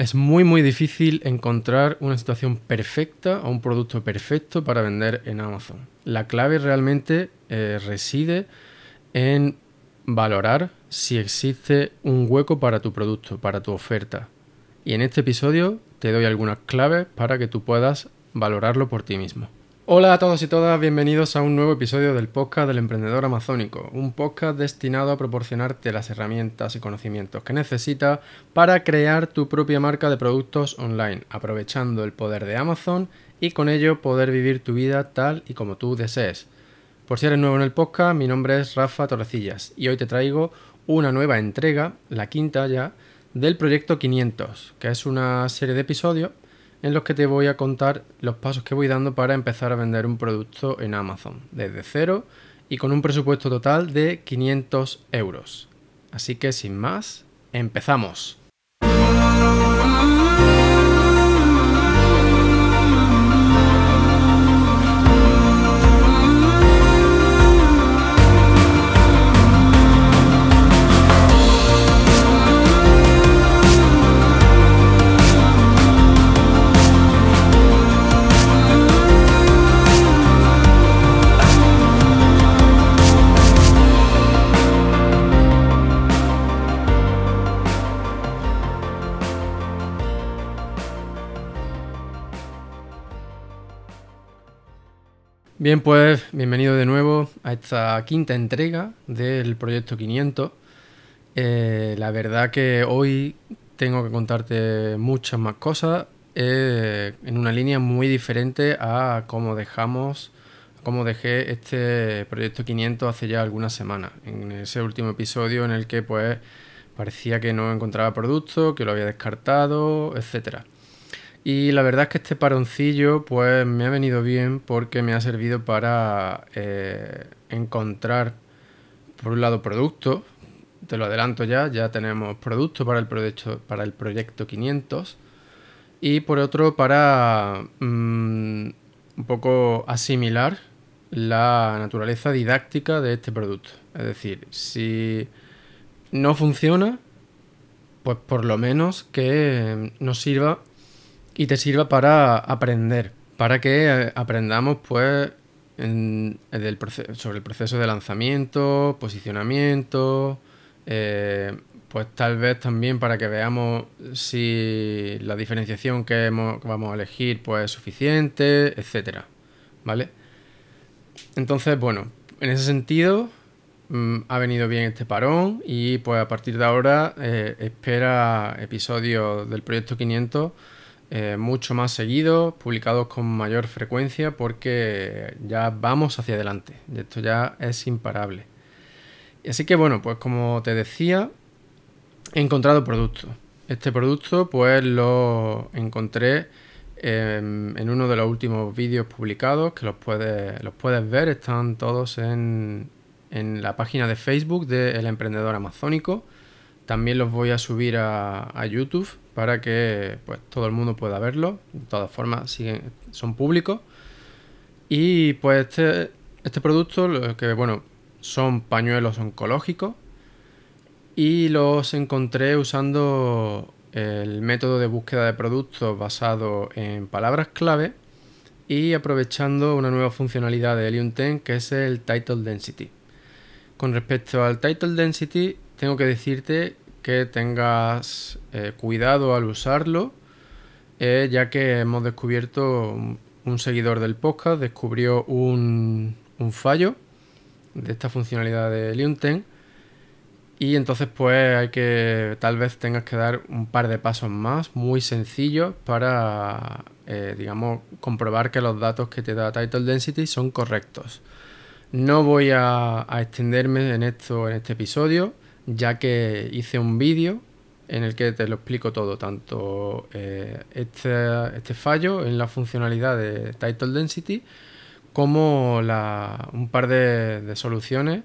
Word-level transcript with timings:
Es 0.00 0.14
muy 0.14 0.44
muy 0.44 0.62
difícil 0.62 1.20
encontrar 1.26 1.98
una 2.00 2.16
situación 2.16 2.56
perfecta 2.56 3.40
o 3.40 3.50
un 3.50 3.60
producto 3.60 4.02
perfecto 4.02 4.64
para 4.64 4.80
vender 4.80 5.20
en 5.26 5.42
Amazon. 5.42 5.88
La 6.04 6.26
clave 6.26 6.56
realmente 6.56 7.28
eh, 7.50 7.78
reside 7.84 8.46
en 9.12 9.58
valorar 10.06 10.70
si 10.88 11.18
existe 11.18 11.92
un 12.02 12.24
hueco 12.30 12.58
para 12.58 12.80
tu 12.80 12.94
producto, 12.94 13.36
para 13.42 13.62
tu 13.62 13.72
oferta. 13.72 14.28
Y 14.86 14.94
en 14.94 15.02
este 15.02 15.20
episodio 15.20 15.80
te 15.98 16.12
doy 16.12 16.24
algunas 16.24 16.56
claves 16.64 17.06
para 17.14 17.36
que 17.36 17.46
tú 17.46 17.62
puedas 17.62 18.08
valorarlo 18.32 18.88
por 18.88 19.02
ti 19.02 19.18
mismo. 19.18 19.48
Hola 19.92 20.12
a 20.12 20.18
todos 20.20 20.40
y 20.40 20.46
todas, 20.46 20.78
bienvenidos 20.78 21.34
a 21.34 21.42
un 21.42 21.56
nuevo 21.56 21.72
episodio 21.72 22.14
del 22.14 22.28
podcast 22.28 22.68
del 22.68 22.78
emprendedor 22.78 23.24
amazónico, 23.24 23.90
un 23.92 24.12
podcast 24.12 24.56
destinado 24.56 25.10
a 25.10 25.18
proporcionarte 25.18 25.92
las 25.92 26.10
herramientas 26.10 26.76
y 26.76 26.78
conocimientos 26.78 27.42
que 27.42 27.52
necesitas 27.52 28.20
para 28.52 28.84
crear 28.84 29.26
tu 29.26 29.48
propia 29.48 29.80
marca 29.80 30.08
de 30.08 30.16
productos 30.16 30.78
online, 30.78 31.24
aprovechando 31.28 32.04
el 32.04 32.12
poder 32.12 32.44
de 32.44 32.56
Amazon 32.56 33.08
y 33.40 33.50
con 33.50 33.68
ello 33.68 34.00
poder 34.00 34.30
vivir 34.30 34.62
tu 34.62 34.74
vida 34.74 35.12
tal 35.12 35.42
y 35.48 35.54
como 35.54 35.76
tú 35.76 35.96
desees. 35.96 36.46
Por 37.08 37.18
si 37.18 37.26
eres 37.26 37.40
nuevo 37.40 37.56
en 37.56 37.62
el 37.62 37.72
podcast, 37.72 38.16
mi 38.16 38.28
nombre 38.28 38.60
es 38.60 38.76
Rafa 38.76 39.08
Torrecillas 39.08 39.72
y 39.76 39.88
hoy 39.88 39.96
te 39.96 40.06
traigo 40.06 40.52
una 40.86 41.10
nueva 41.10 41.40
entrega, 41.40 41.94
la 42.10 42.28
quinta 42.28 42.68
ya, 42.68 42.92
del 43.34 43.56
proyecto 43.56 43.98
500, 43.98 44.74
que 44.78 44.86
es 44.86 45.04
una 45.04 45.48
serie 45.48 45.74
de 45.74 45.80
episodios 45.80 46.30
en 46.82 46.94
los 46.94 47.02
que 47.02 47.14
te 47.14 47.26
voy 47.26 47.46
a 47.46 47.56
contar 47.56 48.04
los 48.20 48.36
pasos 48.36 48.62
que 48.62 48.74
voy 48.74 48.88
dando 48.88 49.14
para 49.14 49.34
empezar 49.34 49.72
a 49.72 49.76
vender 49.76 50.06
un 50.06 50.18
producto 50.18 50.80
en 50.80 50.94
Amazon 50.94 51.40
desde 51.52 51.82
cero 51.82 52.26
y 52.68 52.78
con 52.78 52.92
un 52.92 53.02
presupuesto 53.02 53.50
total 53.50 53.92
de 53.92 54.20
500 54.24 55.04
euros. 55.12 55.68
Así 56.12 56.36
que 56.36 56.52
sin 56.52 56.78
más, 56.78 57.24
empezamos. 57.52 58.38
Bien, 95.60 95.82
pues 95.82 96.24
bienvenido 96.32 96.74
de 96.74 96.86
nuevo 96.86 97.28
a 97.42 97.52
esta 97.52 98.02
quinta 98.06 98.34
entrega 98.34 98.94
del 99.06 99.56
proyecto 99.56 99.94
500. 99.94 100.52
Eh, 101.34 101.96
la 101.98 102.10
verdad 102.10 102.50
que 102.50 102.82
hoy 102.88 103.36
tengo 103.76 104.02
que 104.02 104.10
contarte 104.10 104.96
muchas 104.96 105.38
más 105.38 105.56
cosas 105.56 106.06
eh, 106.34 107.12
en 107.26 107.36
una 107.36 107.52
línea 107.52 107.78
muy 107.78 108.08
diferente 108.08 108.78
a 108.80 109.24
cómo 109.26 109.54
dejamos, 109.54 110.32
cómo 110.82 111.04
dejé 111.04 111.52
este 111.52 112.24
proyecto 112.24 112.64
500 112.64 113.14
hace 113.14 113.28
ya 113.28 113.42
algunas 113.42 113.74
semanas. 113.74 114.12
En 114.24 114.50
ese 114.52 114.80
último 114.80 115.10
episodio 115.10 115.66
en 115.66 115.72
el 115.72 115.86
que 115.86 116.02
pues 116.02 116.38
parecía 116.96 117.38
que 117.38 117.52
no 117.52 117.70
encontraba 117.70 118.14
producto, 118.14 118.74
que 118.74 118.86
lo 118.86 118.92
había 118.92 119.04
descartado, 119.04 120.16
etcétera. 120.16 120.64
Y 121.42 121.72
la 121.72 121.82
verdad 121.82 122.02
es 122.02 122.08
que 122.08 122.18
este 122.18 122.36
paroncillo 122.36 123.24
pues 123.24 123.64
me 123.66 123.86
ha 123.86 123.90
venido 123.90 124.22
bien 124.22 124.60
porque 124.60 125.02
me 125.02 125.14
ha 125.14 125.20
servido 125.20 125.64
para 125.64 126.46
eh, 126.54 127.28
encontrar, 127.48 128.34
por 129.22 129.32
un 129.32 129.40
lado, 129.40 129.62
productos. 129.62 130.22
Te 130.86 130.96
lo 130.96 131.06
adelanto 131.06 131.44
ya, 131.44 131.68
ya 131.68 131.90
tenemos 131.90 132.36
productos 132.38 132.86
para 132.86 132.98
el 132.98 133.06
proyecto, 133.06 133.60
para 133.66 133.84
el 133.84 133.92
proyecto 133.92 134.46
500. 134.46 135.16
Y 136.02 136.20
por 136.20 136.38
otro, 136.38 136.76
para 136.76 137.64
mm, 137.78 138.70
un 139.16 139.24
poco 139.26 139.84
asimilar 139.86 140.58
la 141.10 141.76
naturaleza 141.78 142.32
didáctica 142.32 143.00
de 143.00 143.14
este 143.14 143.32
producto. 143.32 143.70
Es 143.94 144.04
decir, 144.04 144.46
si 144.50 145.28
no 146.12 146.34
funciona, 146.34 146.98
pues 148.02 148.18
por 148.26 148.44
lo 148.44 148.58
menos 148.58 149.04
que 149.04 149.92
nos 150.00 150.20
sirva 150.20 150.60
y 151.40 151.46
te 151.46 151.56
sirva 151.56 151.88
para 151.88 152.36
aprender, 152.36 153.12
para 153.38 153.62
que 153.62 153.86
eh, 153.86 154.12
aprendamos 154.14 154.76
pues 154.86 155.32
sobre 157.14 157.38
el 157.38 157.42
proceso 157.42 157.78
de 157.78 157.86
lanzamiento, 157.86 158.98
posicionamiento, 159.00 160.38
eh, 160.84 161.56
pues 161.88 162.08
tal 162.14 162.36
vez 162.36 162.60
también 162.60 162.98
para 162.98 163.16
que 163.16 163.26
veamos 163.26 163.86
si 164.12 165.16
la 165.22 165.34
diferenciación 165.34 166.04
que, 166.04 166.28
vamos 166.28 166.90
a 166.90 166.94
elegir 166.94 167.42
pues 167.42 167.64
es 167.64 167.70
suficiente, 167.70 168.78
etcétera, 168.78 169.24
¿vale? 169.82 170.10
Entonces, 171.36 171.80
bueno, 171.80 172.12
en 172.40 172.50
ese 172.50 172.64
sentido 172.64 173.30
mm, 173.88 174.24
ha 174.28 174.38
venido 174.38 174.68
bien 174.68 174.82
este 174.82 175.06
parón 175.06 175.62
y 175.64 175.96
pues 175.96 176.20
a 176.20 176.28
partir 176.28 176.58
de 176.58 176.66
ahora 176.66 177.14
eh, 177.18 177.56
espera 177.60 178.58
episodios 178.60 179.48
del 179.48 179.62
proyecto 179.62 179.96
500 179.96 180.52
eh, 181.12 181.36
mucho 181.36 181.74
más 181.74 181.90
seguidos, 181.90 182.54
publicados 182.54 183.08
con 183.08 183.26
mayor 183.26 183.66
frecuencia 183.66 184.36
porque 184.36 185.36
ya 185.44 185.70
vamos 185.70 186.18
hacia 186.20 186.36
adelante. 186.36 186.74
Esto 186.94 187.18
ya 187.18 187.56
es 187.58 187.86
imparable. 187.88 188.46
Así 189.48 189.64
que 189.64 189.74
bueno, 189.74 190.02
pues 190.02 190.18
como 190.18 190.60
te 190.62 190.72
decía, 190.72 191.30
he 192.32 192.40
encontrado 192.40 192.84
producto. 192.84 193.26
Este 193.66 193.90
producto 193.90 194.48
pues 194.50 194.84
lo 194.84 195.70
encontré 195.74 196.46
em, 196.96 197.76
en 197.76 197.90
uno 197.90 198.06
de 198.06 198.14
los 198.14 198.28
últimos 198.28 198.74
vídeos 198.76 199.06
publicados 199.06 199.72
que 199.72 199.86
los 199.86 199.96
puedes, 199.96 200.62
los 200.62 200.74
puedes 200.74 201.08
ver, 201.10 201.28
están 201.28 201.74
todos 201.74 202.18
en, 202.18 202.88
en 203.32 203.62
la 203.62 203.76
página 203.76 204.06
de 204.06 204.14
Facebook 204.14 204.68
de 204.68 204.92
El 204.92 205.06
Emprendedor 205.06 205.56
Amazónico. 205.56 206.24
También 206.90 207.18
los 207.18 207.30
voy 207.30 207.50
a 207.50 207.58
subir 207.58 207.96
a, 207.98 208.66
YouTube 208.68 209.08
para 209.32 209.60
que 209.60 210.18
pues, 210.26 210.40
todo 210.48 210.66
el 210.66 210.72
mundo 210.72 210.96
pueda 210.96 211.20
verlo. 211.20 211.60
De 211.72 211.86
todas 211.86 212.10
formas, 212.10 212.58
son 213.12 213.36
públicos. 213.36 213.78
Y 214.88 215.34
pues 215.34 215.68
este, 215.68 216.10
este 216.42 216.60
producto, 216.60 217.36
que 217.36 217.52
bueno, 217.52 217.84
son 218.20 218.62
pañuelos 218.62 219.20
oncológicos. 219.20 219.94
Y 221.14 221.48
los 221.50 221.94
encontré 221.94 222.56
usando 222.56 223.72
el 223.92 224.42
método 224.42 224.80
de 224.80 224.88
búsqueda 224.88 225.26
de 225.26 225.34
productos 225.34 225.96
basado 225.96 226.70
en 226.74 227.06
palabras 227.06 227.50
clave 227.52 227.92
y 228.66 228.94
aprovechando 228.94 229.76
una 229.76 229.92
nueva 229.92 230.10
funcionalidad 230.10 230.76
de 230.76 230.88
Helium 230.88 231.12
10 231.14 231.42
que 231.42 231.54
es 231.54 231.70
el 231.70 232.00
Title 232.00 232.42
Density. 232.42 232.90
Con 233.76 233.92
respecto 233.92 234.42
al 234.42 234.58
Title 234.58 234.94
Density, 234.94 235.56
tengo 235.80 235.96
que 235.96 236.04
decirte 236.04 236.76
que 237.00 237.24
tengas 237.24 238.38
eh, 238.52 238.72
cuidado 238.76 239.34
al 239.34 239.44
usarlo, 239.44 240.12
eh, 240.98 241.30
ya 241.32 241.48
que 241.48 241.78
hemos 241.78 242.04
descubierto 242.04 242.92
un, 242.92 243.58
seguidor 243.58 243.98
del 243.98 244.14
podcast, 244.14 244.60
descubrió 244.60 245.24
un, 245.24 246.16
fallo 246.50 246.96
de 247.72 247.92
esta 247.92 248.10
funcionalidad 248.10 248.70
de 248.70 248.94
Liunten 248.94 249.46
y 250.58 250.76
entonces 250.76 251.08
pues 251.08 251.56
hay 251.56 251.70
que 251.70 252.36
tal 252.40 252.58
vez 252.58 252.76
tengas 252.76 253.04
que 253.04 253.16
dar 253.16 253.40
un 253.48 253.64
par 253.64 253.88
de 253.88 253.98
pasos 253.98 254.28
más 254.28 254.76
muy 254.76 255.00
sencillos 255.00 255.74
para 255.84 256.84
eh, 257.06 257.34
digamos 257.38 257.80
comprobar 258.00 258.50
que 258.50 258.60
los 258.60 258.78
datos 258.78 259.08
que 259.08 259.22
te 259.22 259.32
da 259.32 259.50
Title 259.50 259.80
Density 259.80 260.26
son 260.26 260.50
correctos. 260.50 261.22
No 261.90 262.22
voy 262.22 262.50
a 262.52 263.06
extenderme 263.18 263.94
en 263.94 264.02
esto 264.02 264.46
en 264.46 264.56
este 264.56 264.74
episodio, 264.74 265.32
ya 265.76 265.98
que 265.98 266.48
hice 266.52 266.78
un 266.78 266.98
vídeo 266.98 267.40
en 267.88 268.04
el 268.04 268.14
que 268.14 268.32
te 268.32 268.46
lo 268.46 268.56
explico 268.56 268.92
todo, 268.92 269.18
tanto 269.18 270.08
eh, 270.12 270.62
este, 270.72 271.56
este, 271.56 271.74
fallo 271.74 272.24
en 272.24 272.38
la 272.38 272.46
funcionalidad 272.46 273.16
de 273.16 273.52
Title 273.54 273.88
Density 273.88 274.42
como 275.12 275.78
un 275.78 276.68
par 276.70 276.86
de, 276.86 277.50
soluciones 277.56 278.22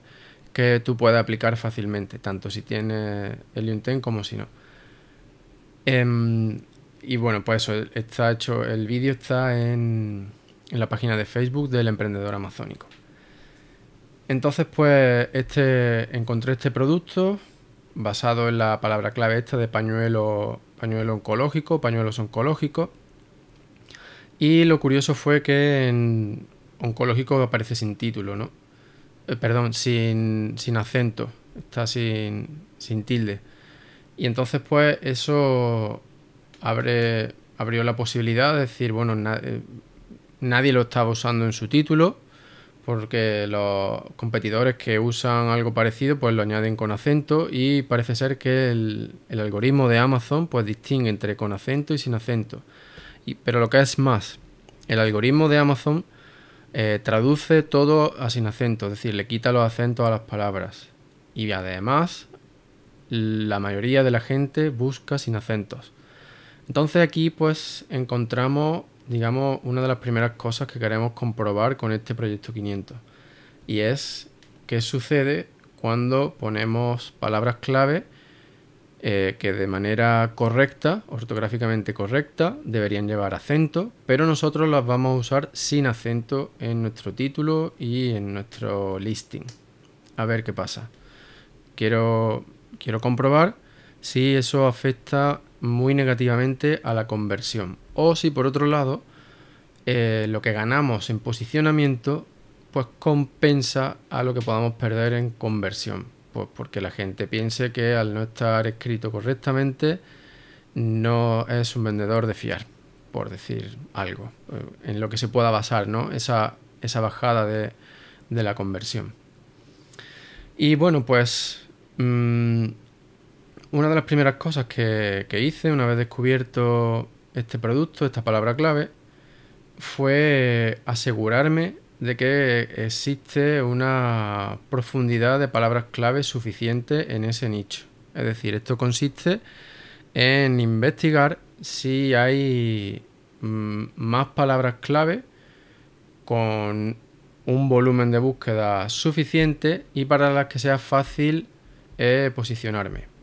que 0.53 0.79
tú 0.79 0.95
puedes 0.95 1.19
aplicar 1.19 1.57
fácilmente, 1.57 2.19
tanto 2.19 2.49
si 2.49 2.61
tienes 2.61 3.37
el 3.55 3.69
Unten 3.69 4.01
como 4.01 4.23
si 4.23 4.37
no. 4.37 4.47
Em, 5.85 6.59
y 7.01 7.17
bueno, 7.17 7.43
pues 7.43 7.63
eso, 7.63 7.73
está 7.93 8.31
hecho, 8.31 8.63
el 8.63 8.87
vídeo 8.87 9.11
está 9.11 9.59
en, 9.59 10.29
en 10.69 10.79
la 10.79 10.87
página 10.87 11.17
de 11.17 11.25
Facebook 11.25 11.69
del 11.69 11.87
emprendedor 11.87 12.35
amazónico. 12.35 12.87
Entonces, 14.27 14.65
pues, 14.65 15.29
este, 15.33 16.15
encontré 16.15 16.53
este 16.53 16.71
producto 16.71 17.39
basado 17.93 18.49
en 18.49 18.57
la 18.57 18.81
palabra 18.81 19.11
clave 19.11 19.37
esta 19.37 19.57
de 19.57 19.67
pañuelo 19.67 20.59
pañuelo 20.79 21.13
oncológico, 21.15 21.81
pañuelos 21.81 22.19
oncológicos. 22.19 22.89
Y 24.37 24.65
lo 24.65 24.79
curioso 24.79 25.15
fue 25.15 25.41
que 25.41 25.87
en 25.87 26.47
oncológico 26.79 27.41
aparece 27.41 27.75
sin 27.75 27.95
título, 27.95 28.35
¿no? 28.35 28.51
Eh, 29.27 29.35
perdón, 29.37 29.73
sin, 29.73 30.55
acento, 30.75 31.29
está 31.57 31.87
sin, 31.87 32.61
sin 32.77 33.03
tilde. 33.03 33.39
Y 34.17 34.25
entonces 34.25 34.61
pues 34.61 34.97
eso 35.01 36.01
abre, 36.61 37.33
abrió 37.57 37.83
la 37.83 37.95
posibilidad 37.95 38.53
de 38.53 38.61
decir, 38.61 38.91
bueno, 38.91 39.15
eh, 39.41 39.61
nadie 40.41 40.73
lo 40.73 40.81
estaba 40.81 41.09
usando 41.09 41.45
en 41.45 41.53
su 41.53 41.67
título, 41.67 42.17
porque 42.85 43.47
los 43.49 44.03
competidores 44.15 44.75
que 44.75 44.99
usan 44.99 45.49
algo 45.49 45.73
parecido 45.73 46.19
pues 46.19 46.35
lo 46.35 46.43
añaden 46.43 46.75
con 46.75 46.91
acento 46.91 47.47
y 47.51 47.81
parece 47.81 48.15
ser 48.15 48.37
que 48.37 48.69
el, 48.71 49.15
algoritmo 49.29 49.89
de 49.89 49.97
Amazon 49.97 50.47
pues 50.47 50.65
distingue 50.65 51.09
entre 51.09 51.35
con 51.35 51.51
acento 51.51 51.93
y 51.93 51.97
sin 51.97 52.13
acento. 52.13 52.61
Y, 53.25 53.35
pero 53.35 53.59
lo 53.59 53.69
que 53.69 53.79
es 53.79 53.97
más, 53.97 54.39
el 54.87 54.99
algoritmo 54.99 55.49
de 55.49 55.57
Amazon 55.57 56.05
eh, 56.73 56.99
traduce 57.01 57.63
todo 57.63 58.15
a 58.19 58.29
sin 58.29 58.45
acento, 58.45 58.85
es 58.85 58.91
decir, 58.91 59.15
le 59.15 59.25
quita 59.25 59.51
los 59.51 59.63
acentos 59.63 60.05
a 60.05 60.11
las 60.11 60.21
palabras. 60.21 60.89
Y 61.33 61.51
además, 61.51 62.27
la 63.09 63.59
mayoría 63.59 64.03
de 64.03 64.11
la 64.11 64.19
gente 64.19 64.69
busca 64.69 65.17
sin 65.17 65.35
acentos. 65.35 65.91
Entonces 66.67 67.01
aquí 67.01 67.29
pues 67.29 67.85
encontramos 67.89 68.83
digamos, 69.07 69.59
una 69.63 69.81
de 69.81 69.87
las 69.87 69.97
primeras 69.97 70.31
cosas 70.31 70.67
que 70.67 70.79
queremos 70.79 71.13
comprobar 71.13 71.77
con 71.77 71.91
este 71.91 72.15
proyecto 72.15 72.53
500. 72.53 72.97
Y 73.67 73.79
es 73.79 74.29
qué 74.67 74.81
sucede 74.81 75.47
cuando 75.79 76.33
ponemos 76.33 77.11
palabras 77.19 77.57
clave 77.57 78.05
eh, 79.07 79.35
que 79.37 79.53
de 79.53 79.67
manera 79.67 80.31
correcta, 80.33 81.03
ortográficamente 81.07 81.93
correcta, 81.93 82.57
deberían 82.63 83.07
llevar 83.07 83.35
acento, 83.35 83.91
pero 84.07 84.25
nosotros 84.25 84.67
las 84.67 84.83
vamos 84.83 85.15
a 85.15 85.19
usar 85.19 85.49
sin 85.53 85.85
acento 85.85 86.51
en 86.59 86.81
nuestro 86.81 87.13
título 87.13 87.75
y 87.77 88.13
en 88.13 88.33
nuestro 88.33 88.97
listing. 88.97 89.43
A 90.17 90.25
ver 90.25 90.43
qué 90.43 90.53
pasa. 90.53 90.89
Quiero, 91.75 92.45
quiero 92.79 92.99
comprobar 92.99 93.55
si 94.01 94.33
eso 94.33 94.65
afecta 94.65 95.41
muy 95.65 95.93
negativamente 95.93 96.79
a 96.83 96.93
la 96.93 97.07
conversión. 97.07 97.77
O 97.93 98.15
si 98.15 98.31
por 98.31 98.45
otro 98.45 98.65
lado, 98.65 99.03
eh, 99.85 100.25
lo 100.29 100.41
que 100.41 100.51
ganamos 100.51 101.09
en 101.09 101.19
posicionamiento, 101.19 102.25
pues 102.71 102.87
compensa 102.99 103.97
a 104.09 104.23
lo 104.23 104.33
que 104.33 104.41
podamos 104.41 104.73
perder 104.73 105.13
en 105.13 105.29
conversión. 105.29 106.05
Pues 106.33 106.47
porque 106.53 106.81
la 106.81 106.91
gente 106.91 107.27
piense 107.27 107.71
que 107.71 107.95
al 107.95 108.13
no 108.13 108.23
estar 108.23 108.67
escrito 108.67 109.11
correctamente, 109.11 109.99
no 110.73 111.47
es 111.47 111.75
un 111.75 111.85
vendedor 111.85 112.27
de 112.27 112.33
fiar, 112.33 112.65
por 113.11 113.29
decir 113.29 113.77
algo, 113.93 114.31
eh, 114.51 114.91
en 114.91 114.99
lo 114.99 115.09
que 115.09 115.17
se 115.17 115.29
pueda 115.29 115.51
basar, 115.51 115.87
¿no? 115.87 116.11
Esa, 116.11 116.55
esa 116.81 116.99
bajada 116.99 117.45
de, 117.45 117.71
la 118.29 118.55
conversión. 118.55 119.13
Y 120.57 120.75
bueno, 120.75 121.05
pues 121.05 121.61
mm, 121.97 122.67
una 123.75 123.89
de 123.89 123.95
las 123.95 124.05
primeras 124.05 124.35
cosas 124.35 124.65
que, 124.67 125.27
hice 125.37 125.69
una 125.69 125.85
vez 125.85 125.97
descubierto 125.97 127.09
este 127.33 127.59
producto, 127.59 128.05
esta 128.05 128.23
palabra 128.23 128.55
clave, 128.55 128.89
fue 129.77 130.79
asegurarme 130.85 131.75
de 131.99 132.15
que 132.15 132.69
existe 132.77 133.61
una 133.61 134.59
profundidad 134.69 135.41
de 135.41 135.49
palabras 135.49 135.85
clave 135.91 136.23
suficiente 136.23 137.15
en 137.15 137.25
ese 137.25 137.49
nicho. 137.49 137.83
Es 138.13 138.23
decir, 138.23 138.55
esto 138.55 138.77
consiste 138.77 139.41
en 140.13 140.61
investigar 140.61 141.39
si 141.59 142.13
hay 142.13 143.03
mm, 143.41 143.83
más 143.97 144.27
palabras 144.27 144.75
clave 144.79 145.23
con 146.23 146.95
un 147.45 147.69
volumen 147.69 148.09
de 148.11 148.19
búsqueda 148.19 148.87
suficiente 148.87 149.83
y 149.93 150.05
para 150.05 150.31
las 150.31 150.45
que 150.45 150.59
sea 150.59 150.77
fácil 150.77 151.47
eh, 151.97 152.31
posicionarme. 152.33 153.14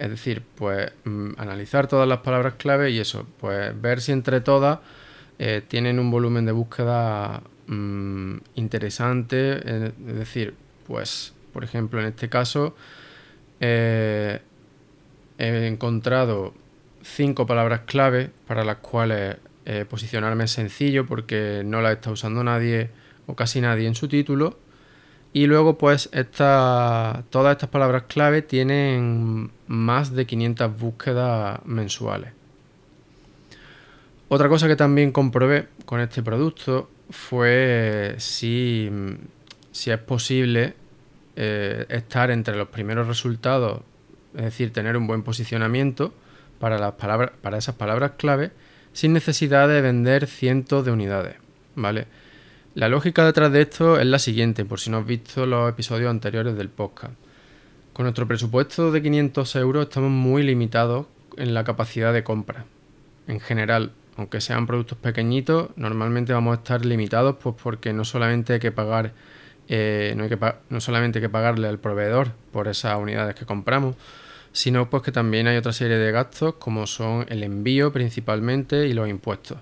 Es 0.00 0.08
decir, 0.08 0.42
pues 0.54 0.90
mm, 1.04 1.32
analizar 1.36 1.86
todas 1.86 2.08
las 2.08 2.20
palabras 2.20 2.54
clave 2.54 2.90
y 2.90 2.98
eso, 2.98 3.26
pues 3.38 3.78
ver 3.78 4.00
si 4.00 4.12
entre 4.12 4.40
todas 4.40 4.78
eh, 5.38 5.60
tienen 5.68 5.98
un 5.98 6.10
volumen 6.10 6.46
de 6.46 6.52
búsqueda 6.52 7.42
mm, 7.66 8.36
interesante. 8.54 9.58
Es 9.58 10.16
decir, 10.16 10.54
pues, 10.86 11.34
por 11.52 11.64
ejemplo, 11.64 12.00
en 12.00 12.06
este 12.06 12.30
caso 12.30 12.74
eh, 13.60 14.40
he 15.36 15.66
encontrado 15.66 16.54
cinco 17.02 17.46
palabras 17.46 17.80
clave 17.84 18.30
para 18.46 18.64
las 18.64 18.76
cuales 18.76 19.36
eh, 19.66 19.84
posicionarme 19.86 20.44
es 20.44 20.50
sencillo 20.50 21.04
porque 21.04 21.60
no 21.62 21.82
las 21.82 21.92
está 21.92 22.10
usando 22.10 22.42
nadie 22.42 22.88
o 23.26 23.36
casi 23.36 23.60
nadie 23.60 23.86
en 23.86 23.94
su 23.94 24.08
título 24.08 24.56
y 25.34 25.46
luego 25.46 25.78
pues 25.78 26.08
esta, 26.12 27.22
todas 27.30 27.52
estas 27.52 27.68
palabras 27.68 28.04
clave 28.08 28.42
tienen 28.42 29.50
más 29.70 30.12
de 30.12 30.26
500 30.26 30.76
búsquedas 30.80 31.60
mensuales. 31.64 32.32
Otra 34.28 34.48
cosa 34.48 34.66
que 34.66 34.74
también 34.74 35.12
comprobé 35.12 35.68
con 35.84 36.00
este 36.00 36.24
producto 36.24 36.90
fue 37.08 38.16
si, 38.18 38.90
si 39.70 39.92
es 39.92 39.98
posible 39.98 40.74
eh, 41.36 41.86
estar 41.88 42.32
entre 42.32 42.56
los 42.56 42.66
primeros 42.66 43.06
resultados, 43.06 43.82
es 44.34 44.42
decir, 44.42 44.72
tener 44.72 44.96
un 44.96 45.06
buen 45.06 45.22
posicionamiento 45.22 46.12
para, 46.58 46.76
las 46.76 46.94
palabras, 46.94 47.30
para 47.40 47.56
esas 47.56 47.76
palabras 47.76 48.12
clave 48.16 48.50
sin 48.92 49.12
necesidad 49.12 49.68
de 49.68 49.82
vender 49.82 50.26
cientos 50.26 50.84
de 50.84 50.90
unidades. 50.90 51.36
¿vale? 51.76 52.08
La 52.74 52.88
lógica 52.88 53.24
detrás 53.24 53.52
de 53.52 53.62
esto 53.62 54.00
es 54.00 54.06
la 54.06 54.18
siguiente, 54.18 54.64
por 54.64 54.80
si 54.80 54.90
no 54.90 54.98
has 54.98 55.06
visto 55.06 55.46
los 55.46 55.70
episodios 55.70 56.10
anteriores 56.10 56.56
del 56.56 56.70
podcast. 56.70 57.14
Con 57.92 58.04
nuestro 58.04 58.26
presupuesto 58.26 58.92
de 58.92 59.02
500 59.02 59.56
euros 59.56 59.82
estamos 59.84 60.10
muy 60.10 60.42
limitados 60.42 61.06
en 61.36 61.54
la 61.54 61.64
capacidad 61.64 62.12
de 62.12 62.24
compra. 62.24 62.64
En 63.26 63.40
general, 63.40 63.92
aunque 64.16 64.40
sean 64.40 64.66
productos 64.66 64.98
pequeñitos, 64.98 65.70
normalmente 65.76 66.32
vamos 66.32 66.56
a 66.56 66.60
estar 66.60 66.84
limitados 66.84 67.36
pues 67.42 67.54
porque 67.62 67.92
no 67.92 68.04
solamente 68.04 68.54
hay 68.54 68.60
que 68.60 68.72
pagar 68.72 69.12
eh, 69.72 70.14
no, 70.16 70.24
hay 70.24 70.28
que 70.28 70.38
no 70.68 70.80
solamente 70.80 71.20
que 71.20 71.28
pagarle 71.28 71.68
al 71.68 71.78
proveedor 71.78 72.32
por 72.50 72.66
esas 72.66 72.98
unidades 72.98 73.36
que 73.36 73.46
compramos, 73.46 73.94
sino 74.52 74.90
pues 74.90 75.04
que 75.04 75.12
también 75.12 75.46
hay 75.46 75.56
otra 75.56 75.72
serie 75.72 75.96
de 75.96 76.10
gastos 76.10 76.54
como 76.54 76.88
son 76.88 77.24
el 77.28 77.44
envío 77.44 77.92
principalmente 77.92 78.88
y 78.88 78.94
los 78.94 79.08
impuestos. 79.08 79.58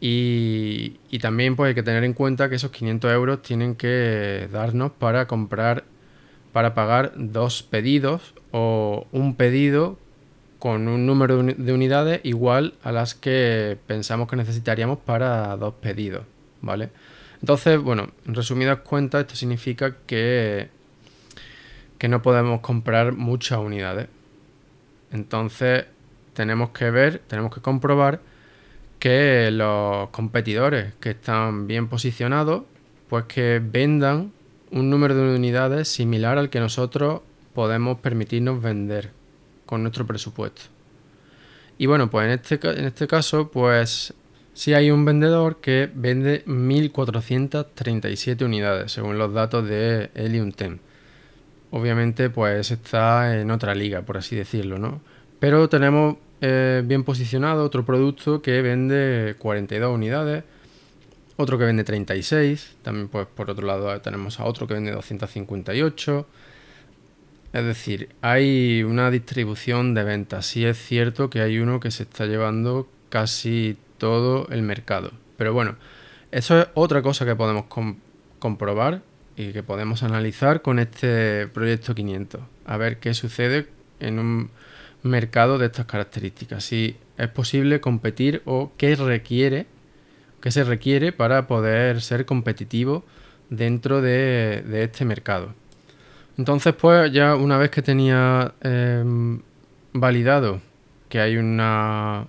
Y, 0.00 1.18
también 1.20 1.54
pues 1.54 1.68
hay 1.68 1.74
que 1.74 1.82
tener 1.82 2.02
en 2.04 2.14
cuenta 2.14 2.48
que 2.48 2.54
esos 2.54 2.70
500 2.70 3.12
euros 3.12 3.42
tienen 3.42 3.74
que 3.74 4.48
darnos 4.50 4.92
para 4.92 5.26
comprar, 5.26 5.84
para 6.52 6.74
pagar 6.74 7.12
dos 7.16 7.62
pedidos 7.62 8.34
o 8.50 9.06
un 9.12 9.34
pedido 9.34 9.98
con 10.58 10.88
un 10.88 11.06
número 11.06 11.42
de 11.42 11.72
unidades 11.72 12.20
igual 12.22 12.74
a 12.82 12.92
las 12.92 13.14
que 13.14 13.78
pensamos 13.86 14.28
que 14.28 14.36
necesitaríamos 14.36 14.98
para 14.98 15.56
dos 15.56 15.74
pedidos, 15.74 16.24
¿vale? 16.60 16.90
Entonces, 17.40 17.80
bueno, 17.80 18.10
en 18.26 18.34
resumidas 18.34 18.80
cuentas, 18.80 19.22
esto 19.22 19.36
significa 19.36 19.96
que, 20.06 20.68
que 21.96 22.08
no 22.08 22.20
podemos 22.20 22.60
comprar 22.60 23.12
muchas 23.12 23.58
unidades. 23.58 24.08
Entonces, 25.10 25.86
tenemos 26.34 26.70
que 26.70 26.90
ver, 26.90 27.22
tenemos 27.26 27.54
que 27.54 27.62
comprobar 27.62 28.20
que 28.98 29.50
los 29.50 30.10
competidores 30.10 30.92
que 31.00 31.10
están 31.10 31.66
bien 31.66 31.88
posicionados, 31.88 32.64
pues 33.08 33.24
que 33.24 33.62
vendan 33.64 34.32
un 34.70 34.90
número 34.90 35.14
de 35.14 35.34
unidades 35.34 35.88
similar 35.88 36.38
al 36.38 36.50
que 36.50 36.60
nosotros 36.60 37.22
podemos 37.54 37.98
permitirnos 37.98 38.62
vender 38.62 39.10
con 39.66 39.82
nuestro 39.82 40.06
presupuesto. 40.06 40.62
Y 41.78 41.86
bueno, 41.86 42.10
pues 42.10 42.26
en 42.26 42.32
este, 42.32 42.60
en 42.78 42.84
este 42.84 43.06
caso, 43.06 43.50
pues 43.50 44.12
sí 44.52 44.74
hay 44.74 44.90
un 44.90 45.04
vendedor 45.04 45.60
que 45.60 45.90
vende 45.94 46.42
1437 46.46 48.44
unidades, 48.44 48.92
según 48.92 49.16
los 49.18 49.32
datos 49.32 49.66
de 49.66 50.10
Helium 50.14 50.52
Tem. 50.52 50.78
Obviamente, 51.70 52.30
pues 52.30 52.70
está 52.70 53.40
en 53.40 53.50
otra 53.50 53.74
liga, 53.74 54.02
por 54.02 54.18
así 54.18 54.36
decirlo, 54.36 54.78
¿no? 54.78 55.00
Pero 55.38 55.68
tenemos 55.68 56.16
eh, 56.42 56.82
bien 56.84 57.04
posicionado, 57.04 57.64
otro 57.64 57.84
producto 57.84 58.42
que 58.42 58.60
vende 58.60 59.36
42 59.38 59.94
unidades, 59.94 60.44
otro 61.40 61.58
que 61.58 61.64
vende 61.64 61.84
36, 61.84 62.76
también 62.82 63.08
pues 63.08 63.26
por 63.26 63.50
otro 63.50 63.66
lado 63.66 64.00
tenemos 64.00 64.38
a 64.40 64.44
otro 64.44 64.66
que 64.66 64.74
vende 64.74 64.92
258. 64.92 66.26
Es 67.52 67.64
decir, 67.64 68.10
hay 68.20 68.84
una 68.84 69.10
distribución 69.10 69.94
de 69.94 70.04
ventas. 70.04 70.46
Sí 70.46 70.64
es 70.64 70.78
cierto 70.78 71.30
que 71.30 71.40
hay 71.40 71.58
uno 71.58 71.80
que 71.80 71.90
se 71.90 72.04
está 72.04 72.26
llevando 72.26 72.88
casi 73.08 73.76
todo 73.98 74.46
el 74.50 74.62
mercado. 74.62 75.12
Pero 75.36 75.52
bueno, 75.52 75.76
eso 76.30 76.60
es 76.60 76.68
otra 76.74 77.02
cosa 77.02 77.24
que 77.24 77.34
podemos 77.34 77.64
comprobar 78.38 79.02
y 79.36 79.52
que 79.52 79.62
podemos 79.62 80.02
analizar 80.02 80.62
con 80.62 80.78
este 80.78 81.48
proyecto 81.48 81.94
500. 81.94 82.40
A 82.66 82.76
ver 82.76 82.98
qué 82.98 83.14
sucede 83.14 83.66
en 83.98 84.18
un 84.18 84.50
mercado 85.02 85.58
de 85.58 85.66
estas 85.66 85.86
características. 85.86 86.62
Si 86.62 86.96
es 87.18 87.28
posible 87.28 87.80
competir 87.80 88.42
o 88.44 88.70
qué 88.76 88.94
requiere, 88.96 89.66
qué 90.40 90.50
se 90.50 90.64
requiere 90.64 91.12
para 91.12 91.46
poder 91.46 92.00
ser 92.00 92.24
competitivo 92.24 93.04
dentro 93.48 94.00
de, 94.00 94.64
este 94.82 95.04
mercado. 95.04 95.54
Entonces, 96.38 96.74
pues 96.74 97.12
ya 97.12 97.34
una 97.34 97.58
vez 97.58 97.70
que 97.70 97.82
tenía 97.82 98.54
em, 98.62 99.40
validado 99.92 100.60
que 101.08 101.20
hay 101.20 101.36
una 101.36 102.26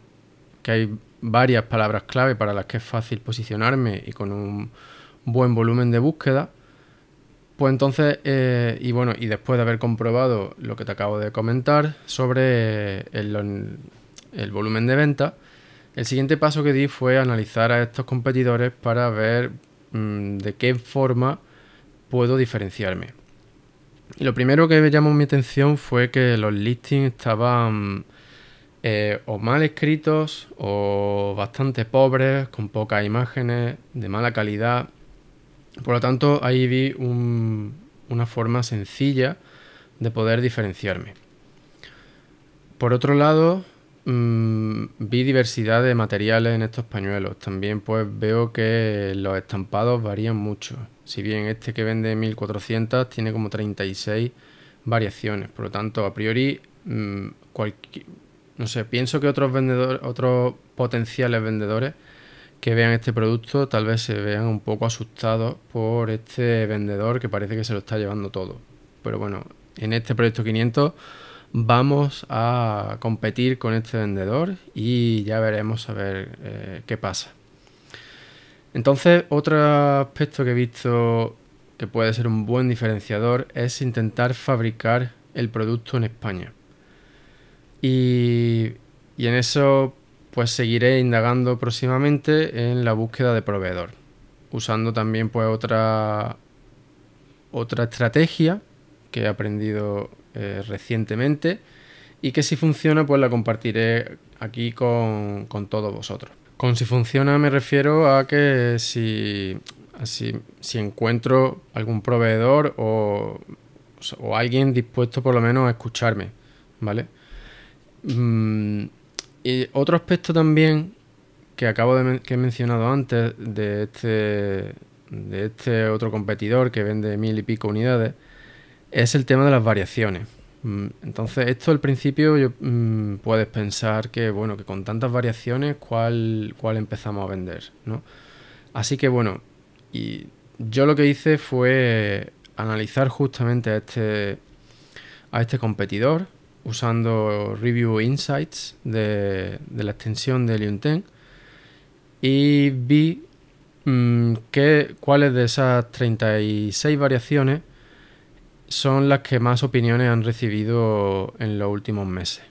que 0.63 0.71
hay 0.71 0.97
varias 1.21 1.63
palabras 1.65 2.03
clave 2.03 2.35
para 2.35 2.53
las 2.53 2.65
que 2.65 2.77
es 2.77 2.83
fácil 2.83 3.19
posicionarme 3.19 4.03
y 4.05 4.11
con 4.11 4.31
un 4.31 4.71
buen 5.23 5.55
volumen 5.55 5.91
de 5.91 5.99
búsqueda, 5.99 6.49
pues 7.57 7.71
entonces, 7.71 8.19
eh, 8.23 8.77
y 8.81 8.91
bueno, 8.91 9.13
y 9.17 9.27
después 9.27 9.57
de 9.57 9.61
haber 9.61 9.77
comprobado 9.77 10.55
lo 10.57 10.75
que 10.75 10.83
te 10.83 10.93
acabo 10.93 11.19
de 11.19 11.31
comentar 11.31 11.95
sobre 12.07 13.01
el, 13.11 13.77
volumen 14.51 14.87
de 14.87 14.95
venta, 14.95 15.35
el 15.95 16.05
siguiente 16.05 16.38
paso 16.38 16.63
que 16.63 16.74
di 16.74 16.88
fue 16.88 17.17
analizar 17.17 17.71
a 17.71 17.81
estos 17.81 18.05
competidores 18.05 18.71
para 18.71 19.10
ver 19.10 19.51
mm, 19.91 20.38
de 20.38 20.53
qué 20.53 20.75
forma 20.75 21.39
puedo 22.10 22.38
diferenciarme. 22.38 23.07
Y 24.17 24.24
lo 24.24 24.33
primero 24.33 24.67
que 24.67 24.81
me 24.81 24.91
llamó 24.91 25.13
mi 25.13 25.24
atención 25.24 25.77
fue 25.77 26.12
que 26.12 26.38
los 26.38 26.53
listings 26.53 27.12
estaban 27.12 28.05
eh, 28.83 29.21
o 29.25 29.38
mal 29.38 29.63
escritos 29.63 30.48
o 30.57 31.33
bastante 31.38 31.86
pobres, 31.86 32.48
con 32.50 32.69
pocas 32.69 33.05
imágenes, 33.05 33.77
de 33.93 34.10
mala 34.10 34.33
calidad. 34.33 34.89
Por 35.83 35.95
lo 35.95 36.00
tanto, 36.00 36.43
ahí 36.43 36.67
vi 36.67 36.93
una 36.98 38.25
forma 38.25 38.63
sencilla 38.63 39.38
de 40.00 40.12
poder 40.12 40.41
diferenciarme. 40.41 41.13
Por 42.77 42.93
otro 42.93 43.13
lado, 43.13 43.63
mm, 44.05 44.86
vi 45.00 45.24
diversidad 45.24 45.84
de 45.84 45.96
materiales 45.96 46.55
en 46.55 46.62
estos 46.62 46.86
pañuelos. 46.86 47.38
También 47.39 47.81
pues 47.81 48.08
veo 48.10 48.51
que 48.51 49.13
los 49.15 49.38
estampados 49.38 50.01
varían 50.01 50.36
mucho. 50.36 50.77
Si 51.05 51.22
bien 51.22 51.46
este 51.46 51.74
que 51.74 51.84
vende 51.84 52.15
1400 52.15 53.10
tiene 53.10 53.31
como 53.31 53.50
36 53.50 54.31
variaciones. 54.86 55.50
Por 55.50 55.65
lo 55.65 55.72
tanto, 55.72 56.05
a 56.05 56.13
priori, 56.13 56.62
mm, 56.86 57.27
cualquier 57.53 58.05
no 58.62 58.67
sé, 58.67 58.86
pienso 58.86 59.20
que 59.20 59.27
otros 59.27 59.51
vendedores, 59.51 60.01
otros 60.03 60.53
potenciales 60.75 61.41
vendedores 61.41 61.96
que 62.60 62.75
vean 62.75 62.91
este 62.91 63.12
producto 63.12 63.67
tal 63.67 63.86
vez 63.88 64.03
se 64.03 64.13
vean 64.13 64.46
un 64.46 64.60
poco 64.60 64.86
asustados 64.86 65.55
por 65.74 66.12
este 66.12 66.67
vendedor 66.67 67.20
que 67.20 67.27
parece 67.27 67.55
que 67.55 67.63
se 67.63 67.74
lo 67.74 67.79
está 67.79 67.98
llevando 67.98 68.29
todo. 68.29 68.58
Pero 69.01 69.17
bueno, 69.17 69.46
en 69.77 69.93
este 69.93 70.13
proyecto 70.13 70.43
500 70.43 70.93
vamos 71.53 72.25
a 72.29 72.98
competir 73.00 73.58
con 73.58 73.74
este 73.74 73.98
vendedor 73.98 74.55
y 74.74 75.24
ya 75.24 75.39
veremos 75.39 75.89
a 75.89 75.93
ver 75.93 76.38
eh, 76.43 76.81
qué 76.86 76.98
pasa. 76.98 77.31
Entonces, 78.74 79.25
otro 79.29 80.01
aspecto 80.01 80.46
que 80.46 80.51
he 80.51 80.53
visto 80.53 81.36
que 81.77 81.88
puede 81.88 82.13
ser 82.13 82.27
un 82.27 82.46
buen 82.46 82.70
diferenciador 82.70 83.48
es 83.53 83.81
intentar 83.81 84.34
fabricar 84.34 85.12
el 85.34 85.50
producto 85.50 85.98
en 85.98 86.03
España. 86.05 86.53
Y, 87.81 88.74
en 89.17 89.34
eso 89.34 89.96
pues 90.31 90.51
seguiré 90.51 91.00
indagando 91.00 91.60
próximamente 91.60 92.72
en 92.72 92.86
la 92.86 92.93
búsqueda 92.93 93.34
de 93.34 93.41
proveedor, 93.41 93.89
usando 94.51 94.93
también 94.93 95.29
pues 95.29 95.48
otra, 95.48 96.38
otra 97.51 97.84
estrategia 97.84 98.62
que 99.12 99.24
he 99.24 99.27
aprendido 99.27 100.10
eh, 100.33 100.61
recientemente 100.67 101.59
y 102.21 102.31
que 102.31 102.43
si 102.43 102.55
funciona 102.55 103.05
pues 103.05 103.19
la 103.19 103.29
compartiré 103.29 104.17
aquí 104.39 104.71
con, 104.71 105.47
todos 105.69 105.93
vosotros. 105.93 106.31
Con 106.57 106.75
si 106.75 106.85
funciona 106.85 107.38
me 107.38 107.50
refiero 107.50 108.15
a 108.15 108.27
que 108.27 108.77
si, 108.79 109.57
si 110.03 110.77
encuentro 110.77 111.61
algún 111.73 112.01
proveedor 112.01 112.75
o, 112.77 113.39
o 114.19 114.35
alguien 114.35 114.73
dispuesto 114.73 115.21
por 115.21 115.35
lo 115.35 115.41
menos 115.41 115.67
a 115.67 115.71
escucharme, 115.71 116.29
¿vale? 116.79 117.07
Mm, 118.03 118.85
y 119.43 119.67
otro 119.73 119.95
aspecto 119.95 120.33
también 120.33 120.93
que 121.55 121.67
acabo 121.67 121.95
de 121.95 122.19
que 122.19 122.33
he 122.33 122.38
mencionado 122.38 122.91
antes 122.91 123.33
de 123.38 123.83
este, 123.83 124.73
de 125.09 125.45
este 125.45 125.88
otro 125.88 126.09
competidor 126.09 126.71
que 126.71 126.83
vende 126.83 127.17
mil 127.17 127.38
y 127.38 127.43
pico 127.43 127.67
unidades 127.67 128.13
es 128.91 129.15
el 129.15 129.25
tema 129.25 129.45
de 129.45 129.51
las 129.51 129.63
variaciones. 129.63 130.27
Mm, 130.63 130.88
entonces, 131.03 131.48
esto 131.48 131.71
al 131.71 131.79
principio 131.79 132.53
mm, 132.60 133.15
puedes 133.15 133.48
pensar 133.48 134.10
que, 134.10 134.29
bueno, 134.29 134.57
que 134.57 134.63
con 134.63 134.83
tantas 134.83 135.12
variaciones, 135.12 135.77
¿cuál, 135.79 136.53
cuál 136.57 136.77
empezamos 136.77 137.25
a 137.27 137.31
vender? 137.31 137.71
¿no? 137.86 138.03
Así 138.74 138.98
que, 138.98 139.07
bueno, 139.07 139.41
y 139.91 140.27
yo 140.60 140.86
lo 140.86 140.95
que 140.95 141.07
hice 141.07 141.38
fue 141.38 142.31
analizar 142.55 143.07
justamente 143.07 143.71
a 143.71 143.77
este, 143.77 144.38
a 145.31 145.41
este 145.41 145.57
competidor, 145.57 146.27
usando 146.63 147.57
Review 147.60 148.00
Insights 148.01 148.75
de, 148.83 149.60
la 149.75 149.91
extensión 149.91 150.45
de 150.45 150.60
Liunten 150.60 151.03
y 152.21 152.69
vi 152.69 153.24
mm, 153.86 154.33
cuáles 155.00 155.33
de 155.33 155.45
esas 155.45 155.91
36 155.91 157.00
variaciones 157.00 157.62
son 158.71 159.09
las 159.09 159.19
que 159.19 159.39
más 159.39 159.63
opiniones 159.63 160.09
han 160.09 160.23
recibido 160.23 161.33
en 161.39 161.59
los 161.59 161.69
últimos 161.69 162.07
meses. 162.07 162.43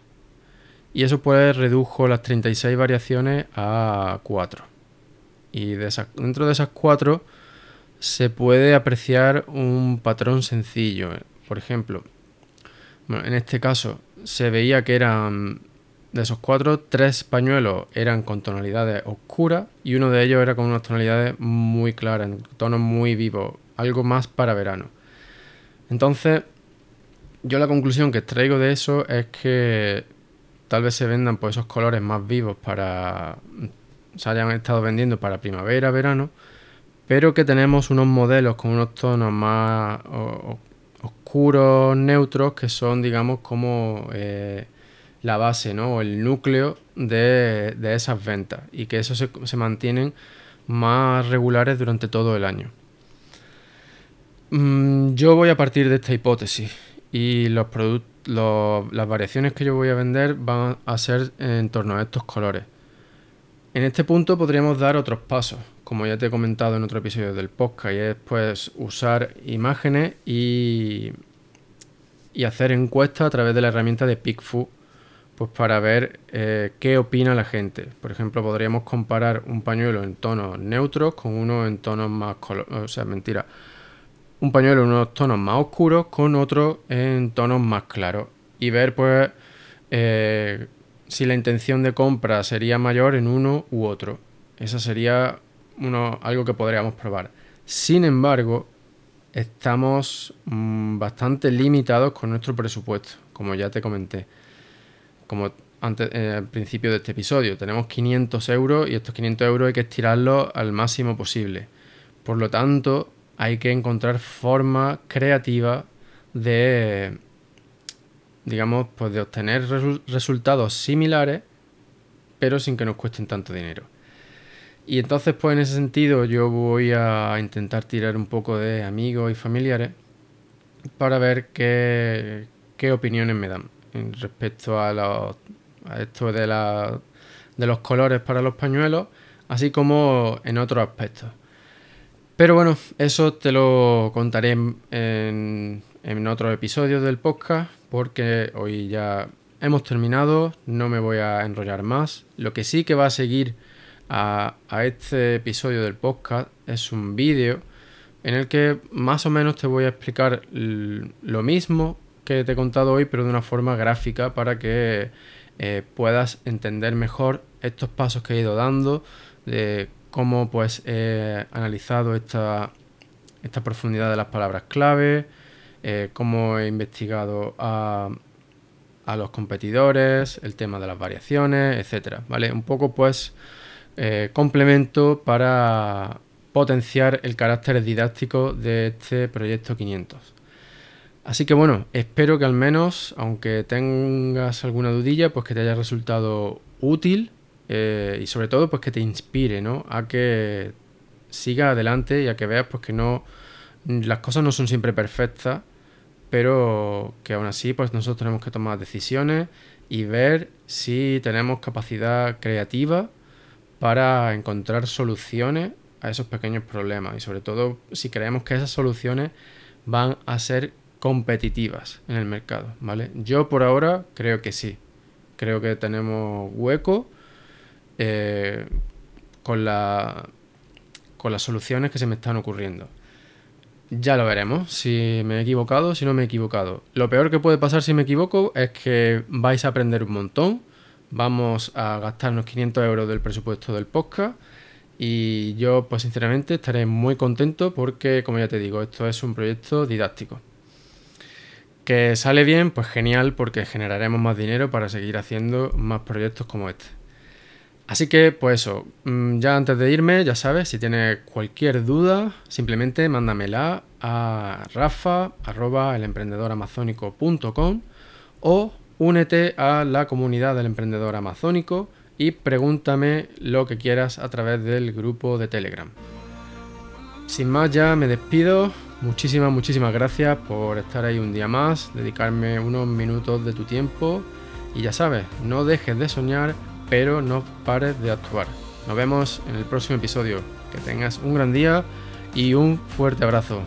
Y 0.92 1.04
eso 1.04 1.22
pues 1.22 1.56
redujo 1.56 2.08
las 2.08 2.22
36 2.22 2.76
variaciones 2.76 3.46
a 3.56 4.20
4. 4.22 4.64
Y 5.52 5.72
de 5.72 5.90
dentro 6.14 6.46
de 6.46 6.52
esas 6.52 6.68
4 6.74 7.24
se 8.00 8.28
puede 8.28 8.74
apreciar 8.74 9.44
un 9.48 9.98
patrón 10.02 10.42
sencillo. 10.42 11.10
Por 11.48 11.56
ejemplo, 11.56 12.04
en 13.08 13.32
este 13.32 13.58
caso 13.58 14.00
se 14.24 14.50
veía 14.50 14.84
que 14.84 14.96
eran 14.96 15.60
de 16.12 16.22
esos 16.22 16.38
cuatro, 16.38 16.80
tres 16.80 17.24
pañuelos 17.24 17.86
eran 17.94 18.22
con 18.22 18.42
tonalidades 18.42 19.02
oscuras 19.06 19.66
y 19.84 19.94
uno 19.94 20.10
de 20.10 20.24
ellos 20.24 20.42
era 20.42 20.54
con 20.54 20.66
unas 20.66 20.82
tonalidades 20.82 21.38
muy 21.38 21.92
claras, 21.92 22.26
en 22.26 22.42
tonos 22.56 22.80
muy 22.80 23.14
vivos, 23.14 23.54
algo 23.76 24.02
más 24.02 24.26
para 24.26 24.54
verano. 24.54 24.86
Entonces, 25.90 26.42
yo 27.42 27.58
la 27.58 27.68
conclusión 27.68 28.12
que 28.12 28.18
extraigo 28.18 28.58
de 28.58 28.72
eso 28.72 29.06
es 29.08 29.26
que 29.26 30.04
tal 30.68 30.82
vez 30.84 30.94
se 30.94 31.06
vendan 31.06 31.36
pues, 31.36 31.56
esos 31.56 31.66
colores 31.66 32.00
más 32.00 32.26
vivos 32.26 32.56
para. 32.56 33.38
se 34.16 34.28
hayan 34.28 34.50
estado 34.52 34.80
vendiendo 34.82 35.18
para 35.18 35.40
primavera, 35.40 35.90
verano, 35.90 36.30
pero 37.06 37.34
que 37.34 37.44
tenemos 37.44 37.90
unos 37.90 38.06
modelos 38.06 38.54
con 38.56 38.70
unos 38.70 38.94
tonos 38.94 39.32
más 39.32 40.00
oscuros 41.02 41.96
neutros 41.96 42.52
que 42.52 42.68
son, 42.68 43.02
digamos, 43.02 43.40
como 43.40 44.08
eh, 44.12 44.66
la 45.22 45.36
base, 45.36 45.74
¿no? 45.74 45.96
O 45.96 46.00
el 46.00 46.22
núcleo 46.22 46.78
de, 46.94 47.76
esas 47.82 48.24
ventas 48.24 48.60
y 48.72 48.86
que 48.86 48.98
eso 48.98 49.14
se, 49.14 49.56
mantienen 49.56 50.12
más 50.66 51.28
regulares 51.28 51.78
durante 51.78 52.08
todo 52.08 52.36
el 52.36 52.44
año. 52.44 52.70
Mm, 54.50 55.14
yo 55.14 55.36
voy 55.36 55.48
a 55.48 55.56
partir 55.56 55.88
de 55.88 55.96
esta 55.96 56.12
hipótesis 56.12 56.76
y 57.12 57.48
los 57.48 57.66
las 58.26 59.08
variaciones 59.08 59.54
que 59.54 59.64
yo 59.64 59.74
voy 59.74 59.88
a 59.88 59.94
vender 59.94 60.34
van 60.34 60.76
a 60.84 60.98
ser 60.98 61.32
en 61.38 61.70
torno 61.70 61.96
a 61.96 62.02
estos 62.02 62.24
colores. 62.24 62.64
En 63.72 63.84
este 63.84 64.04
punto 64.04 64.36
podríamos 64.36 64.78
dar 64.78 64.96
otros 64.96 65.20
pasos 65.20 65.58
como 65.90 66.06
ya 66.06 66.16
te 66.16 66.26
he 66.26 66.30
comentado 66.30 66.76
en 66.76 66.84
otro 66.84 67.00
episodio 67.00 67.34
del 67.34 67.48
podcast, 67.48 67.92
y 67.92 67.98
es 67.98 68.14
pues 68.14 68.70
usar 68.76 69.34
imágenes 69.44 70.14
y, 70.24 71.10
hacer 72.46 72.70
encuestas 72.70 73.26
a 73.26 73.30
través 73.30 73.56
de 73.56 73.60
la 73.60 73.68
herramienta 73.68 74.06
de 74.06 74.16
PickFu 74.16 74.68
pues 75.34 75.50
para 75.50 75.80
ver 75.80 76.20
eh, 76.28 76.74
qué 76.78 76.96
opina 76.96 77.34
la 77.34 77.42
gente. 77.42 77.88
Por 78.00 78.12
ejemplo, 78.12 78.40
podríamos 78.40 78.84
comparar 78.84 79.42
un 79.46 79.62
pañuelo 79.62 80.04
en 80.04 80.14
tonos 80.14 80.60
neutros 80.60 81.16
con 81.16 81.34
uno 81.34 81.66
en 81.66 81.78
tonos 81.78 82.08
más... 82.08 82.36
O 82.70 82.86
sea, 82.86 83.04
mentira. 83.04 83.46
Un 84.40 84.52
pañuelo 84.52 84.82
en 84.82 84.88
unos 84.88 85.12
tonos 85.12 85.38
más 85.38 85.56
oscuros 85.56 86.06
con 86.06 86.34
otro 86.34 86.82
en 86.88 87.30
tonos 87.32 87.60
más 87.60 87.84
claros. 87.84 88.28
Y 88.58 88.70
ver 88.70 88.94
pues 88.94 89.30
eh, 89.90 90.66
si 91.08 91.26
la 91.26 91.34
intención 91.34 91.82
de 91.82 91.92
compra 91.92 92.42
sería 92.42 92.78
mayor 92.78 93.14
en 93.14 93.26
uno 93.26 93.66
u 93.70 93.84
otro. 93.84 94.18
Esa 94.58 94.78
sería 94.78 95.38
algo 96.22 96.44
que 96.44 96.54
podríamos 96.54 96.94
probar. 96.94 97.30
Sin 97.64 98.04
embargo, 98.04 98.66
estamos 99.32 100.34
mm, 100.44 100.98
bastante 100.98 101.50
limitados 101.50 102.12
con 102.12 102.30
nuestro 102.30 102.54
presupuesto, 102.54 103.10
como 103.32 103.54
ya 103.54 103.70
te 103.70 103.80
comenté. 103.80 104.26
Como 105.26 105.52
antes, 105.80 106.10
eh, 106.12 106.34
al 106.36 106.48
principio 106.48 106.90
de 106.90 106.96
este 106.96 107.12
episodio, 107.12 107.56
tenemos 107.56 107.86
500 107.86 108.48
euros 108.50 108.90
y 108.90 108.94
estos 108.94 109.14
500 109.14 109.46
euros 109.46 109.66
hay 109.68 109.72
que 109.72 109.80
estirarlos 109.80 110.48
al 110.54 110.72
máximo 110.72 111.16
posible. 111.16 111.68
Por 112.24 112.36
lo 112.38 112.50
tanto, 112.50 113.10
hay 113.40 113.56
que 113.56 113.72
encontrar 113.72 114.18
formas 114.18 114.98
creativas 115.08 115.84
de, 116.34 117.16
digamos, 118.44 118.88
pues 118.94 119.14
de 119.14 119.22
obtener 119.22 119.66
resultados 120.06 120.74
similares, 120.74 121.40
pero 122.38 122.58
sin 122.58 122.76
que 122.76 122.84
nos 122.84 122.96
cuesten 122.96 123.26
tanto 123.26 123.54
dinero. 123.54 123.84
Y 124.86 124.98
entonces, 124.98 125.32
pues 125.32 125.54
en 125.54 125.60
ese 125.60 125.72
sentido, 125.72 126.26
yo 126.26 126.50
voy 126.50 126.92
a 126.92 127.34
intentar 127.40 127.82
tirar 127.84 128.14
un 128.14 128.26
poco 128.26 128.58
de 128.58 128.84
amigos 128.84 129.32
y 129.32 129.34
familiares 129.34 129.92
para 130.98 131.16
ver 131.16 131.46
qué, 131.46 132.46
qué 132.76 132.92
opiniones 132.92 133.36
me 133.36 133.48
dan 133.48 133.70
respecto 134.20 134.78
a, 134.78 134.92
los, 134.92 135.36
a 135.86 136.02
esto 136.02 136.30
de, 136.30 136.46
la, 136.46 137.00
de 137.56 137.66
los 137.66 137.78
colores 137.78 138.20
para 138.20 138.42
los 138.42 138.56
pañuelos, 138.56 139.06
así 139.48 139.70
como 139.70 140.40
en 140.44 140.58
otros 140.58 140.86
aspectos. 140.86 141.30
Pero 142.40 142.54
bueno, 142.54 142.78
eso 142.96 143.34
te 143.34 143.52
lo 143.52 144.12
contaré 144.14 144.52
en, 144.52 145.82
en 146.02 146.26
otros 146.26 146.54
episodios 146.54 147.02
del 147.02 147.18
podcast, 147.18 147.70
porque 147.90 148.50
hoy 148.54 148.88
ya 148.88 149.28
hemos 149.60 149.84
terminado, 149.84 150.54
no 150.64 150.88
me 150.88 151.00
voy 151.00 151.18
a 151.18 151.44
enrollar 151.44 151.82
más. 151.82 152.24
Lo 152.38 152.54
que 152.54 152.64
sí 152.64 152.84
que 152.84 152.94
va 152.94 153.04
a 153.04 153.10
seguir 153.10 153.56
a, 154.08 154.54
este 154.70 155.34
episodio 155.34 155.82
del 155.82 155.96
podcast 155.96 156.48
es 156.66 156.92
un 156.92 157.14
vídeo 157.14 157.60
en 158.24 158.32
el 158.32 158.48
que 158.48 158.78
más 158.90 159.26
o 159.26 159.30
menos 159.30 159.56
te 159.56 159.66
voy 159.66 159.84
a 159.84 159.88
explicar 159.88 160.40
lo 160.50 161.42
mismo 161.42 161.98
que 162.24 162.42
te 162.44 162.52
he 162.52 162.56
contado 162.56 162.94
hoy, 162.94 163.04
pero 163.04 163.22
de 163.22 163.28
una 163.28 163.42
forma 163.42 163.76
gráfica 163.76 164.32
para 164.32 164.58
que 164.58 165.10
eh, 165.58 165.82
puedas 165.94 166.40
entender 166.46 166.94
mejor 166.94 167.44
estos 167.60 167.90
pasos 167.90 168.22
que 168.22 168.32
he 168.32 168.40
ido 168.40 168.54
dando, 168.54 169.04
de 169.44 169.90
cómo 170.10 170.50
pues 170.50 170.82
he 170.84 171.46
analizado 171.52 172.14
esta, 172.14 172.70
esta 173.42 173.62
profundidad 173.62 174.10
de 174.10 174.16
las 174.16 174.26
palabras 174.26 174.64
clave, 174.68 175.26
eh, 175.82 176.10
cómo 176.12 176.58
he 176.58 176.66
investigado 176.66 177.54
a, 177.58 178.10
a, 179.06 179.16
los 179.16 179.30
competidores, 179.30 180.40
el 180.42 180.54
tema 180.56 180.78
de 180.78 180.86
las 180.86 180.98
variaciones, 180.98 181.78
etcétera. 181.78 182.22
¿Vale? 182.28 182.52
Un 182.52 182.62
poco 182.62 182.94
pues 182.94 183.32
eh, 183.96 184.30
complemento 184.32 185.22
para 185.24 186.20
potenciar 186.52 187.20
el 187.22 187.36
carácter 187.36 187.82
didáctico 187.82 188.52
de 188.52 188.88
este 188.88 189.28
proyecto 189.28 189.76
500. 189.76 190.34
Así 191.24 191.44
que 191.44 191.54
bueno, 191.54 191.86
espero 191.92 192.38
que 192.38 192.44
al 192.44 192.54
menos, 192.54 193.14
aunque 193.16 193.62
tengas 193.62 194.64
alguna 194.64 194.90
dudilla, 194.90 195.32
pues 195.32 195.44
que 195.44 195.54
te 195.54 195.60
haya 195.60 195.74
resultado 195.74 196.60
útil 196.80 197.30
eh, 197.72 198.18
y 198.20 198.26
sobre 198.26 198.48
todo 198.48 198.68
pues 198.68 198.82
que 198.82 198.90
te 198.90 198.98
inspire, 198.98 199.62
¿no? 199.62 199.86
A 199.88 200.08
que 200.08 200.72
siga 201.30 201.70
adelante 201.70 202.20
y 202.20 202.26
a 202.26 202.34
que 202.34 202.44
veas 202.46 202.66
pues 202.66 202.82
que 202.82 202.92
no 202.92 203.22
las 203.86 204.18
cosas 204.18 204.42
no 204.42 204.50
son 204.50 204.66
siempre 204.66 204.92
perfectas, 204.92 205.62
pero 206.30 207.14
que 207.22 207.34
aún 207.34 207.46
así 207.46 207.72
pues 207.72 207.92
nosotros 207.92 208.18
tenemos 208.18 208.44
que 208.44 208.50
tomar 208.50 208.76
decisiones 208.76 209.46
y 209.88 210.02
ver 210.02 210.50
si 210.66 211.20
tenemos 211.22 211.60
capacidad 211.60 212.40
creativa 212.40 213.08
para 213.78 214.34
encontrar 214.34 214.88
soluciones 214.88 215.70
a 216.00 216.10
esos 216.10 216.26
pequeños 216.26 216.64
problemas 216.64 217.16
y 217.16 217.20
sobre 217.20 217.40
todo 217.40 217.78
si 217.92 218.10
creemos 218.10 218.42
que 218.42 218.54
esas 218.54 218.70
soluciones 218.70 219.30
van 219.86 220.18
a 220.26 220.40
ser 220.40 220.72
competitivas 220.98 222.00
en 222.08 222.16
el 222.16 222.24
mercado, 222.24 222.74
¿vale? 222.80 223.12
Yo 223.14 223.48
por 223.48 223.62
ahora 223.62 224.06
creo 224.14 224.42
que 224.42 224.50
sí. 224.50 224.76
Creo 225.36 225.60
que 225.60 225.76
tenemos 225.76 226.50
hueco 226.52 227.08
eh, 228.00 228.66
con, 229.44 229.64
la, 229.64 230.28
con 231.16 231.30
las 231.30 231.42
soluciones 231.42 231.90
que 231.90 231.98
se 231.98 232.06
me 232.06 232.16
están 232.16 232.36
ocurriendo. 232.36 232.88
Ya 233.90 234.16
lo 234.16 234.24
veremos, 234.24 234.72
si 234.72 235.22
me 235.24 235.38
he 235.38 235.40
equivocado, 235.42 235.94
si 235.94 236.04
no 236.04 236.14
me 236.14 236.22
he 236.22 236.24
equivocado. 236.24 236.82
Lo 236.94 237.10
peor 237.10 237.30
que 237.30 237.38
puede 237.38 237.58
pasar 237.58 237.82
si 237.82 237.92
me 237.92 238.02
equivoco 238.02 238.52
es 238.54 238.70
que 238.70 239.24
vais 239.28 239.64
a 239.64 239.68
aprender 239.68 240.02
un 240.02 240.12
montón 240.12 240.70
vamos 241.10 241.72
a 241.74 241.98
gastarnos 241.98 242.44
500 242.46 242.84
euros 242.84 243.08
del 243.08 243.20
presupuesto 243.20 243.74
del 243.74 243.86
podcast 243.86 244.38
y 244.98 245.54
yo 245.56 245.86
pues 245.88 246.02
sinceramente 246.02 246.54
estaré 246.54 246.86
muy 246.86 247.16
contento 247.16 247.74
porque 247.74 248.22
como 248.24 248.38
ya 248.38 248.48
te 248.48 248.58
digo 248.58 248.82
esto 248.82 249.08
es 249.08 249.22
un 249.22 249.34
proyecto 249.34 249.86
didáctico 249.86 250.40
que 251.84 252.14
sale 252.14 252.44
bien 252.44 252.70
pues 252.70 252.86
genial 252.86 253.34
porque 253.34 253.66
generaremos 253.66 254.20
más 254.20 254.36
dinero 254.36 254.70
para 254.70 254.88
seguir 254.88 255.16
haciendo 255.16 255.72
más 255.74 256.02
proyectos 256.02 256.46
como 256.46 256.70
este 256.70 256.86
así 257.90 258.06
que 258.06 258.32
pues 258.32 258.62
eso 258.62 258.86
mm, 259.04 259.40
ya 259.40 259.56
antes 259.56 259.76
de 259.76 259.90
irme 259.90 260.24
ya 260.24 260.34
sabes 260.34 260.68
si 260.70 260.78
tienes 260.78 261.18
cualquier 261.26 261.84
duda 261.84 262.32
simplemente 262.48 263.08
mándamela 263.08 263.82
a 264.00 264.64
rafa 264.72 265.32
arroba 265.44 265.98
o 268.42 268.72
Únete 269.00 269.54
a 269.56 269.84
la 269.86 270.06
comunidad 270.06 270.54
del 270.54 270.66
emprendedor 270.66 271.16
amazónico 271.16 271.88
y 272.18 272.32
pregúntame 272.32 273.30
lo 273.38 273.64
que 273.64 273.78
quieras 273.78 274.18
a 274.18 274.28
través 274.28 274.62
del 274.62 274.92
grupo 274.92 275.38
de 275.38 275.48
Telegram. 275.48 275.88
Sin 277.26 277.48
más 277.48 277.70
ya 277.70 277.96
me 277.96 278.08
despido. 278.08 278.70
Muchísimas, 279.00 279.50
muchísimas 279.50 279.94
gracias 279.94 280.36
por 280.46 280.76
estar 280.76 281.06
ahí 281.06 281.18
un 281.18 281.32
día 281.32 281.48
más, 281.48 281.90
dedicarme 281.94 282.60
unos 282.60 282.86
minutos 282.86 283.42
de 283.42 283.54
tu 283.54 283.64
tiempo 283.64 284.20
y 284.74 284.82
ya 284.82 284.92
sabes, 284.92 285.24
no 285.46 285.64
dejes 285.64 285.98
de 285.98 286.06
soñar, 286.10 286.54
pero 286.90 287.22
no 287.22 287.42
pares 287.64 287.98
de 288.02 288.10
actuar. 288.10 288.46
Nos 288.86 288.96
vemos 288.96 289.40
en 289.48 289.54
el 289.54 289.64
próximo 289.64 289.96
episodio. 289.96 290.40
Que 290.72 290.78
tengas 290.78 291.18
un 291.24 291.34
gran 291.34 291.52
día 291.52 291.84
y 292.34 292.54
un 292.54 292.78
fuerte 292.78 293.24
abrazo. 293.24 293.62